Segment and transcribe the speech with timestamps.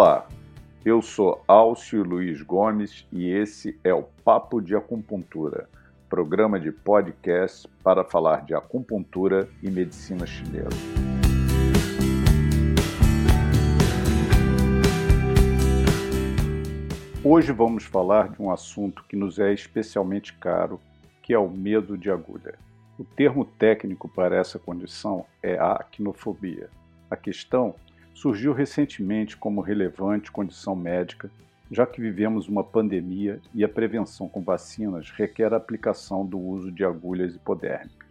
[0.00, 0.28] Olá,
[0.84, 5.68] eu sou Alcio Luiz Gomes e esse é o Papo de Acupuntura,
[6.08, 10.68] programa de podcast para falar de acupuntura e medicina chinesa.
[17.24, 20.80] Hoje vamos falar de um assunto que nos é especialmente caro,
[21.20, 22.56] que é o medo de agulha.
[22.96, 26.70] O termo técnico para essa condição é a acnofobia.
[27.10, 27.74] A questão
[28.18, 31.30] surgiu recentemente como relevante condição médica,
[31.70, 36.72] já que vivemos uma pandemia e a prevenção com vacinas requer a aplicação do uso
[36.72, 38.08] de agulhas hipodérmicas.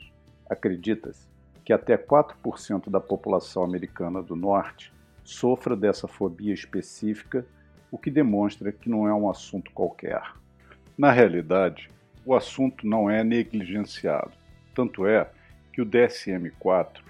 [0.50, 1.28] Acredita-se
[1.66, 4.94] que até 4% da população americana do norte
[5.26, 7.46] sofra dessa fobia específica,
[7.92, 10.22] o que demonstra que não é um assunto qualquer.
[10.98, 11.92] Na realidade,
[12.26, 14.32] o assunto não é negligenciado.
[14.74, 15.30] Tanto é
[15.74, 17.07] que o DSM-4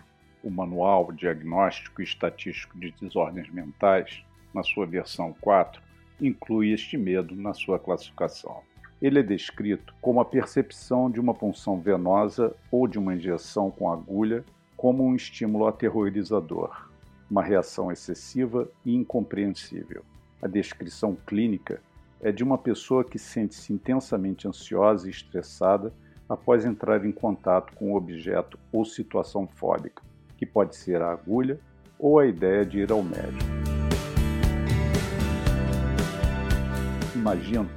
[0.47, 5.81] o Manual Diagnóstico e Estatístico de Desordens Mentais, na sua versão 4,
[6.21, 8.61] inclui este medo na sua classificação.
[9.01, 13.91] Ele é descrito como a percepção de uma punção venosa ou de uma injeção com
[13.91, 14.43] agulha
[14.77, 16.89] como um estímulo aterrorizador,
[17.29, 20.03] uma reação excessiva e incompreensível.
[20.41, 21.81] A descrição clínica
[22.21, 25.93] é de uma pessoa que sente-se intensamente ansiosa e estressada
[26.29, 30.01] após entrar em contato com um objeto ou situação fóbica,
[30.37, 31.59] que pode ser a agulha
[31.97, 33.57] ou a ideia de ir ao médico.
[37.15, 37.67] Imagino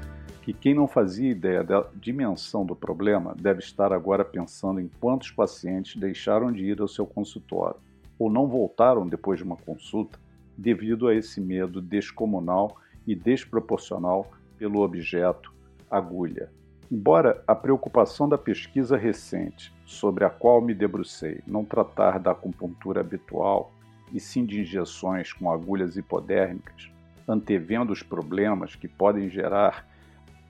[0.43, 5.31] que quem não fazia ideia da dimensão do problema deve estar agora pensando em quantos
[5.31, 7.77] pacientes deixaram de ir ao seu consultório
[8.19, 10.19] ou não voltaram depois de uma consulta
[10.57, 15.53] devido a esse medo descomunal e desproporcional pelo objeto
[15.91, 16.51] agulha.
[16.91, 23.01] Embora a preocupação da pesquisa recente, sobre a qual me debrucei, não tratar da acupuntura
[23.01, 23.73] habitual,
[24.13, 26.91] e sim de injeções com agulhas hipodérmicas,
[27.29, 29.87] antevendo os problemas que podem gerar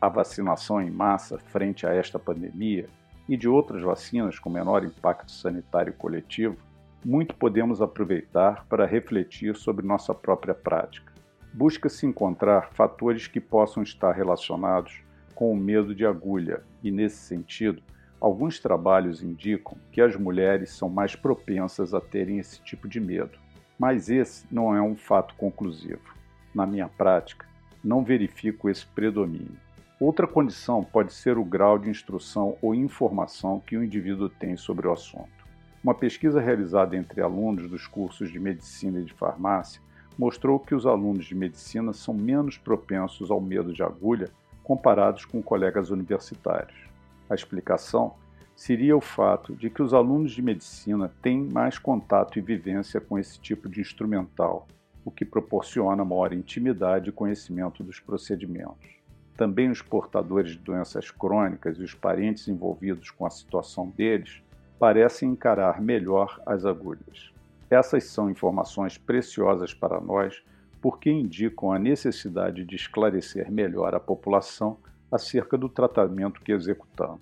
[0.01, 2.89] a vacinação em massa frente a esta pandemia
[3.29, 6.57] e de outras vacinas com menor impacto sanitário coletivo,
[7.05, 11.13] muito podemos aproveitar para refletir sobre nossa própria prática.
[11.53, 15.03] Busca-se encontrar fatores que possam estar relacionados
[15.41, 17.83] com o medo de agulha, e nesse sentido,
[18.21, 23.39] alguns trabalhos indicam que as mulheres são mais propensas a terem esse tipo de medo.
[23.79, 26.15] Mas esse não é um fato conclusivo.
[26.55, 27.47] Na minha prática,
[27.83, 29.57] não verifico esse predomínio.
[29.99, 34.89] Outra condição pode ser o grau de instrução ou informação que o indivíduo tem sobre
[34.89, 35.49] o assunto.
[35.83, 39.81] Uma pesquisa realizada entre alunos dos cursos de medicina e de farmácia
[40.19, 44.31] mostrou que os alunos de medicina são menos propensos ao medo de agulha
[44.71, 46.79] comparados com colegas universitários.
[47.29, 48.15] A explicação
[48.55, 53.19] seria o fato de que os alunos de medicina têm mais contato e vivência com
[53.19, 54.69] esse tipo de instrumental,
[55.05, 58.89] o que proporciona maior intimidade e conhecimento dos procedimentos.
[59.37, 64.41] Também os portadores de doenças crônicas e os parentes envolvidos com a situação deles
[64.79, 67.33] parecem encarar melhor as agulhas.
[67.69, 70.41] Essas são informações preciosas para nós
[70.81, 74.79] porque indicam a necessidade de esclarecer melhor a população
[75.11, 77.21] acerca do tratamento que executamos.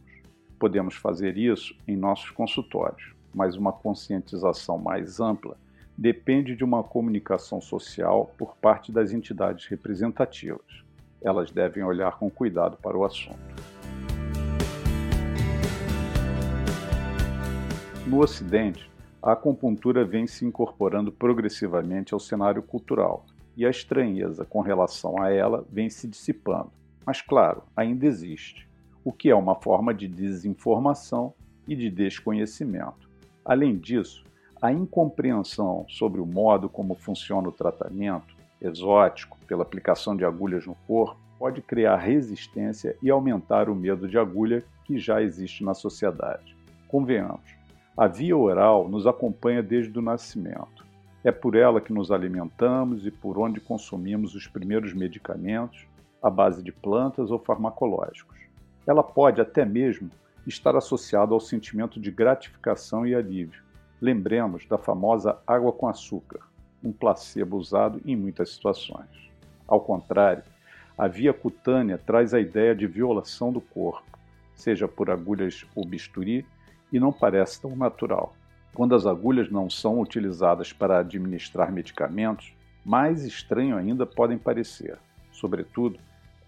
[0.59, 5.57] Podemos fazer isso em nossos consultórios, mas uma conscientização mais ampla
[5.97, 10.85] depende de uma comunicação social por parte das entidades representativas.
[11.21, 13.39] Elas devem olhar com cuidado para o assunto.
[18.07, 18.89] No Ocidente,
[19.21, 23.27] a acupuntura vem se incorporando progressivamente ao cenário cultural,
[23.59, 26.71] e a estranheza com relação a ela vem se dissipando.
[27.05, 28.69] Mas, claro, ainda existe,
[29.05, 31.35] o que é uma forma de desinformação
[31.67, 33.11] e de desconhecimento.
[33.45, 34.25] Além disso,
[34.63, 40.77] a incompreensão sobre o modo como funciona o tratamento, exótico, pela aplicação de agulhas no
[40.87, 46.57] corpo, pode criar resistência e aumentar o medo de agulha que já existe na sociedade.
[46.87, 47.57] Convenhamos,
[47.97, 50.87] a via oral nos acompanha desde o nascimento.
[51.25, 55.87] É por ela que nos alimentamos e por onde consumimos os primeiros medicamentos,
[56.23, 58.39] à base de plantas ou farmacológicos.
[58.87, 60.11] Ela pode até mesmo
[60.47, 63.63] estar associada ao sentimento de gratificação e alívio.
[64.01, 66.41] Lembremos da famosa água com açúcar,
[66.83, 69.31] um placebo usado em muitas situações.
[69.67, 70.43] Ao contrário,
[70.97, 74.19] a via cutânea traz a ideia de violação do corpo,
[74.55, 76.47] seja por agulhas ou bisturi,
[76.93, 78.35] e não parece tão natural.
[78.75, 82.53] Quando as agulhas não são utilizadas para administrar medicamentos,
[82.85, 84.99] mais estranho ainda podem parecer,
[85.31, 85.99] sobretudo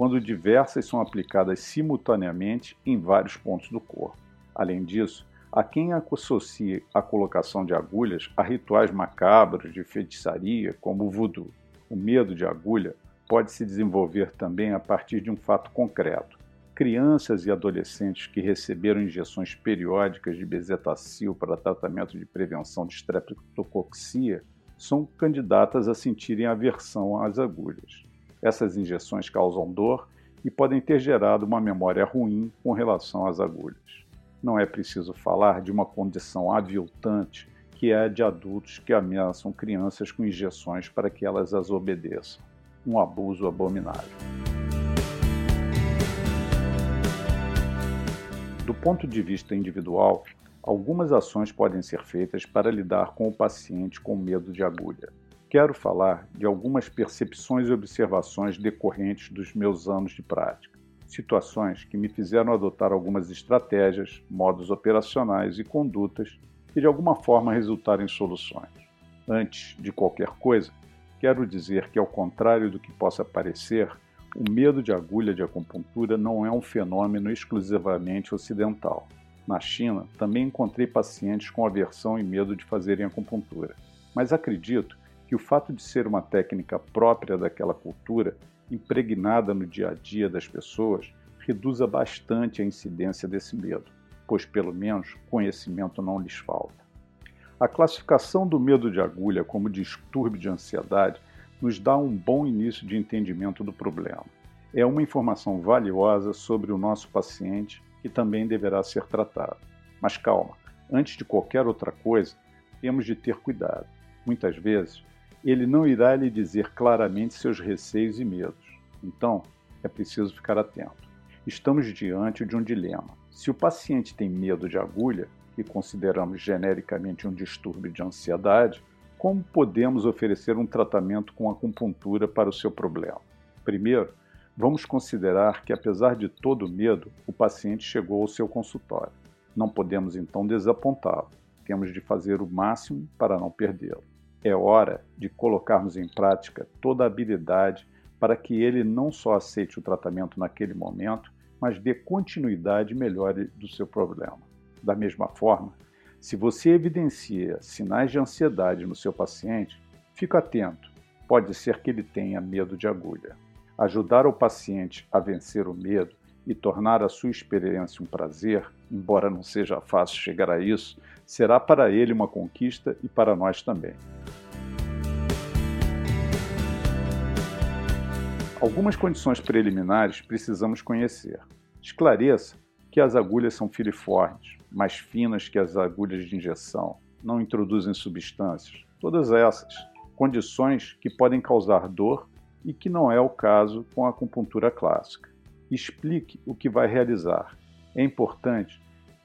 [0.00, 4.16] quando diversas são aplicadas simultaneamente em vários pontos do corpo.
[4.54, 11.04] Além disso, há quem associe a colocação de agulhas a rituais macabros de feitiçaria, como
[11.04, 11.50] o voodoo.
[11.90, 12.96] O medo de agulha
[13.28, 16.39] pode se desenvolver também a partir de um fato concreto.
[16.80, 24.42] Crianças e adolescentes que receberam injeções periódicas de bezetacil para tratamento de prevenção de estreptococcia
[24.78, 28.06] são candidatas a sentirem aversão às agulhas.
[28.40, 30.08] Essas injeções causam dor
[30.42, 34.06] e podem ter gerado uma memória ruim com relação às agulhas.
[34.42, 39.52] Não é preciso falar de uma condição aviltante que é a de adultos que ameaçam
[39.52, 42.42] crianças com injeções para que elas as obedeçam.
[42.86, 44.39] Um abuso abominável.
[48.80, 50.24] Ponto de vista individual,
[50.62, 55.08] algumas ações podem ser feitas para lidar com o paciente com medo de agulha
[55.50, 60.78] quero falar de algumas percepções e observações decorrentes dos meus anos de prática.
[61.08, 66.38] Situações que me fizeram adotar algumas estratégias, modos operacionais e condutas
[66.72, 68.70] que de alguma forma resultaram em soluções.
[69.28, 70.70] Antes de qualquer coisa,
[71.18, 73.90] quero dizer que, ao contrário do que possa parecer,
[74.36, 79.08] o medo de agulha de acupuntura não é um fenômeno exclusivamente ocidental.
[79.46, 83.74] Na China, também encontrei pacientes com aversão e medo de fazerem acupuntura,
[84.14, 84.96] mas acredito
[85.26, 88.36] que o fato de ser uma técnica própria daquela cultura,
[88.70, 93.90] impregnada no dia a dia das pessoas, reduza bastante a incidência desse medo,
[94.28, 96.80] pois pelo menos conhecimento não lhes falta.
[97.58, 101.20] A classificação do medo de agulha como distúrbio de ansiedade
[101.60, 104.24] nos dá um bom início de entendimento do problema.
[104.72, 109.56] É uma informação valiosa sobre o nosso paciente que também deverá ser tratado.
[110.00, 110.56] Mas calma,
[110.90, 112.36] antes de qualquer outra coisa,
[112.80, 113.86] temos de ter cuidado.
[114.24, 115.04] Muitas vezes,
[115.44, 118.78] ele não irá lhe dizer claramente seus receios e medos.
[119.02, 119.42] Então,
[119.82, 121.08] é preciso ficar atento.
[121.46, 123.18] Estamos diante de um dilema.
[123.30, 128.82] Se o paciente tem medo de agulha, que consideramos genericamente um distúrbio de ansiedade,
[129.20, 133.20] como podemos oferecer um tratamento com acupuntura para o seu problema?
[133.62, 134.14] Primeiro,
[134.56, 139.12] vamos considerar que, apesar de todo o medo, o paciente chegou ao seu consultório.
[139.54, 141.28] Não podemos então desapontá-lo.
[141.66, 144.02] Temos de fazer o máximo para não perdê-lo.
[144.42, 147.86] É hora de colocarmos em prática toda a habilidade
[148.18, 151.30] para que ele não só aceite o tratamento naquele momento,
[151.60, 154.38] mas dê continuidade e melhore do seu problema.
[154.82, 155.74] Da mesma forma,
[156.20, 159.80] se você evidencia sinais de ansiedade no seu paciente,
[160.12, 160.90] fique atento.
[161.26, 163.36] Pode ser que ele tenha medo de agulha.
[163.78, 166.14] Ajudar o paciente a vencer o medo
[166.46, 171.58] e tornar a sua experiência um prazer, embora não seja fácil chegar a isso, será
[171.58, 173.94] para ele uma conquista e para nós também.
[178.60, 181.40] Algumas condições preliminares precisamos conhecer.
[181.80, 182.56] Esclareça
[182.90, 188.84] que as agulhas são filiformes, mais finas que as agulhas de injeção, não introduzem substâncias.
[189.00, 189.74] Todas essas
[190.16, 192.28] condições que podem causar dor
[192.64, 195.30] e que não é o caso com a acupuntura clássica.
[195.70, 197.56] Explique o que vai realizar.
[197.94, 198.80] É importante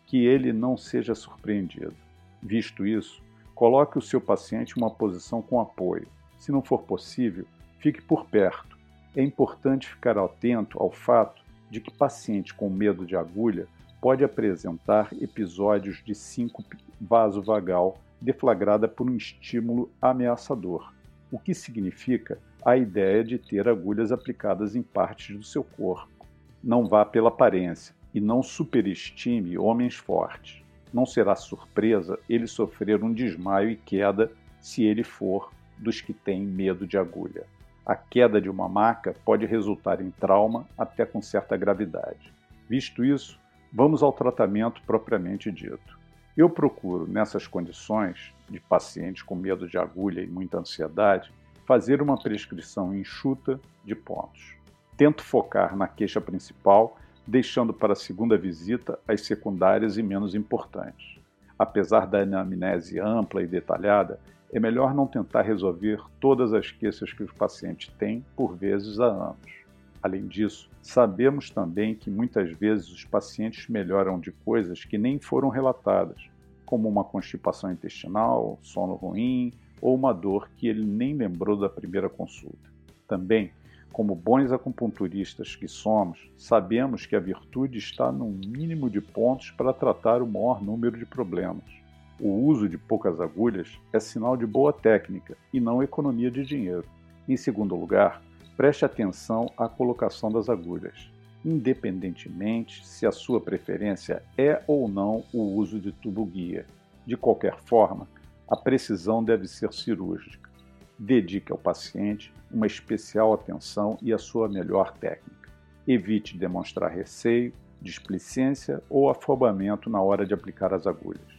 [0.06, 1.96] que ele não seja surpreendido.
[2.42, 3.22] Visto isso,
[3.54, 6.08] coloque o seu paciente em uma posição com apoio.
[6.38, 7.46] Se não for possível,
[7.80, 8.76] fique por perto
[9.16, 11.42] é importante ficar atento ao fato
[11.76, 13.68] de que paciente com medo de agulha
[14.00, 20.94] pode apresentar episódios de síncope vasovagal deflagrada por um estímulo ameaçador,
[21.30, 26.26] o que significa a ideia de ter agulhas aplicadas em partes do seu corpo.
[26.64, 30.64] Não vá pela aparência e não superestime homens fortes.
[30.94, 36.42] Não será surpresa ele sofrer um desmaio e queda se ele for dos que têm
[36.42, 37.46] medo de agulha
[37.86, 42.34] a queda de uma maca pode resultar em trauma até com certa gravidade.
[42.68, 43.40] Visto isso,
[43.72, 46.00] vamos ao tratamento propriamente dito.
[46.36, 51.32] Eu procuro, nessas condições de pacientes com medo de agulha e muita ansiedade,
[51.66, 54.56] fazer uma prescrição enxuta de pontos.
[54.98, 61.20] Tento focar na queixa principal, deixando para a segunda visita as secundárias e menos importantes.
[61.58, 64.20] Apesar da anamnese ampla e detalhada,
[64.56, 69.08] é melhor não tentar resolver todas as queixas que os pacientes têm, por vezes há
[69.08, 69.66] anos.
[70.02, 75.50] Além disso, sabemos também que muitas vezes os pacientes melhoram de coisas que nem foram
[75.50, 76.30] relatadas,
[76.66, 82.08] como uma constipação intestinal, sono ruim ou uma dor que ele nem lembrou da primeira
[82.08, 82.72] consulta.
[83.06, 83.52] Também,
[83.92, 89.74] como bons acupunturistas que somos, sabemos que a virtude está num mínimo de pontos para
[89.74, 91.85] tratar o maior número de problemas.
[92.20, 96.86] O uso de poucas agulhas é sinal de boa técnica e não economia de dinheiro.
[97.28, 98.22] Em segundo lugar,
[98.56, 101.12] preste atenção à colocação das agulhas,
[101.44, 106.66] independentemente se a sua preferência é ou não o uso de tubo guia.
[107.06, 108.08] De qualquer forma,
[108.48, 110.50] a precisão deve ser cirúrgica.
[110.98, 115.50] Dedique ao paciente uma especial atenção e a sua melhor técnica.
[115.86, 121.35] Evite demonstrar receio, displicência ou afobamento na hora de aplicar as agulhas,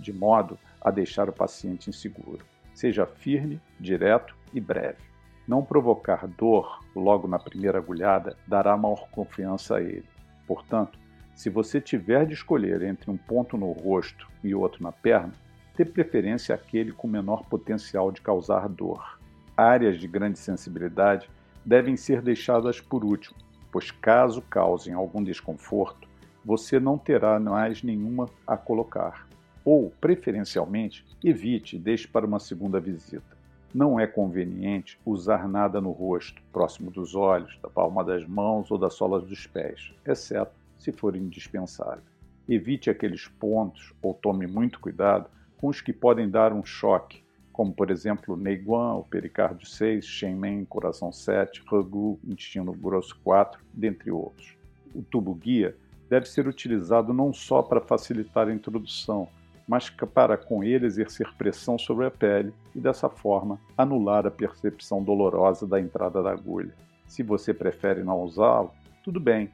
[0.00, 2.44] de modo a deixar o paciente inseguro.
[2.74, 4.98] Seja firme, direto e breve.
[5.46, 10.08] Não provocar dor logo na primeira agulhada dará maior confiança a ele.
[10.46, 10.98] Portanto,
[11.34, 15.32] se você tiver de escolher entre um ponto no rosto e outro na perna,
[15.76, 19.18] dê preferência àquele com menor potencial de causar dor.
[19.56, 21.30] Áreas de grande sensibilidade
[21.64, 23.36] devem ser deixadas por último,
[23.72, 26.08] pois caso causem algum desconforto,
[26.44, 29.26] você não terá mais nenhuma a colocar.
[29.64, 33.38] Ou, preferencialmente, evite e deixe para uma segunda visita.
[33.72, 38.76] Não é conveniente usar nada no rosto, próximo dos olhos, da palma das mãos ou
[38.76, 42.02] das solas dos pés, exceto se for indispensável.
[42.48, 47.72] Evite aqueles pontos ou tome muito cuidado com os que podem dar um choque, como
[47.72, 54.56] por exemplo Neiguan, o pericárdio 6, Shenmen, coração 7, Ragu, intestino grosso 4, dentre outros.
[54.94, 55.76] O tubo guia
[56.08, 59.28] deve ser utilizado não só para facilitar a introdução,
[59.70, 65.00] mas para com ele exercer pressão sobre a pele e dessa forma anular a percepção
[65.00, 66.74] dolorosa da entrada da agulha.
[67.06, 68.72] Se você prefere não usá-lo,
[69.04, 69.48] tudo bem.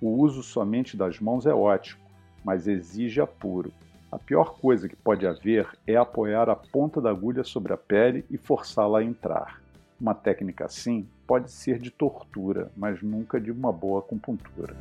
[0.00, 2.00] O uso somente das mãos é ótimo,
[2.42, 3.70] mas exige apuro
[4.10, 8.24] a pior coisa que pode haver é apoiar a ponta da agulha sobre a pele
[8.30, 9.62] e forçá-la a entrar.
[10.00, 14.74] Uma técnica assim pode ser de tortura, mas nunca de uma boa acupuntura.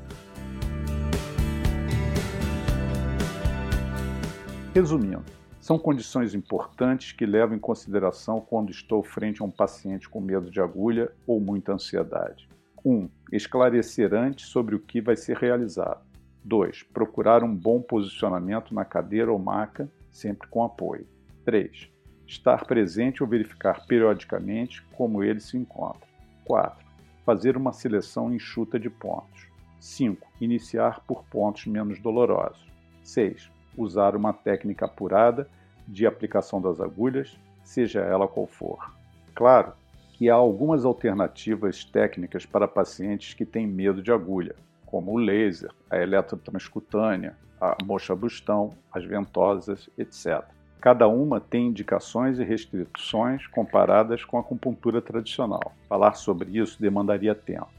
[4.74, 5.26] Resumindo,
[5.60, 10.52] são condições importantes que levo em consideração quando estou frente a um paciente com medo
[10.52, 12.48] de agulha ou muita ansiedade.
[12.86, 12.94] 1.
[12.94, 16.06] Um, esclarecer antes sobre o que vai ser realizado.
[16.46, 16.84] 2.
[16.84, 21.08] Procurar um bom posicionamento na cadeira ou maca, sempre com apoio.
[21.44, 21.90] 3.
[22.28, 26.08] Estar presente ou verificar periodicamente como ele se encontra.
[26.46, 26.86] 4.
[27.26, 29.48] Fazer uma seleção enxuta de pontos.
[29.80, 30.28] 5.
[30.40, 32.72] Iniciar por pontos menos dolorosos.
[33.04, 33.50] 6.
[33.80, 35.48] Usar uma técnica apurada
[35.88, 38.92] de aplicação das agulhas, seja ela qual for.
[39.34, 39.72] Claro
[40.12, 44.54] que há algumas alternativas técnicas para pacientes que têm medo de agulha,
[44.86, 50.44] como o laser, a eletrotranscutânea, a moxa-bustão, as ventosas, etc.
[50.82, 55.74] Cada uma tem indicações e restrições comparadas com a acupuntura tradicional.
[55.88, 57.70] Falar sobre isso demandaria tempo.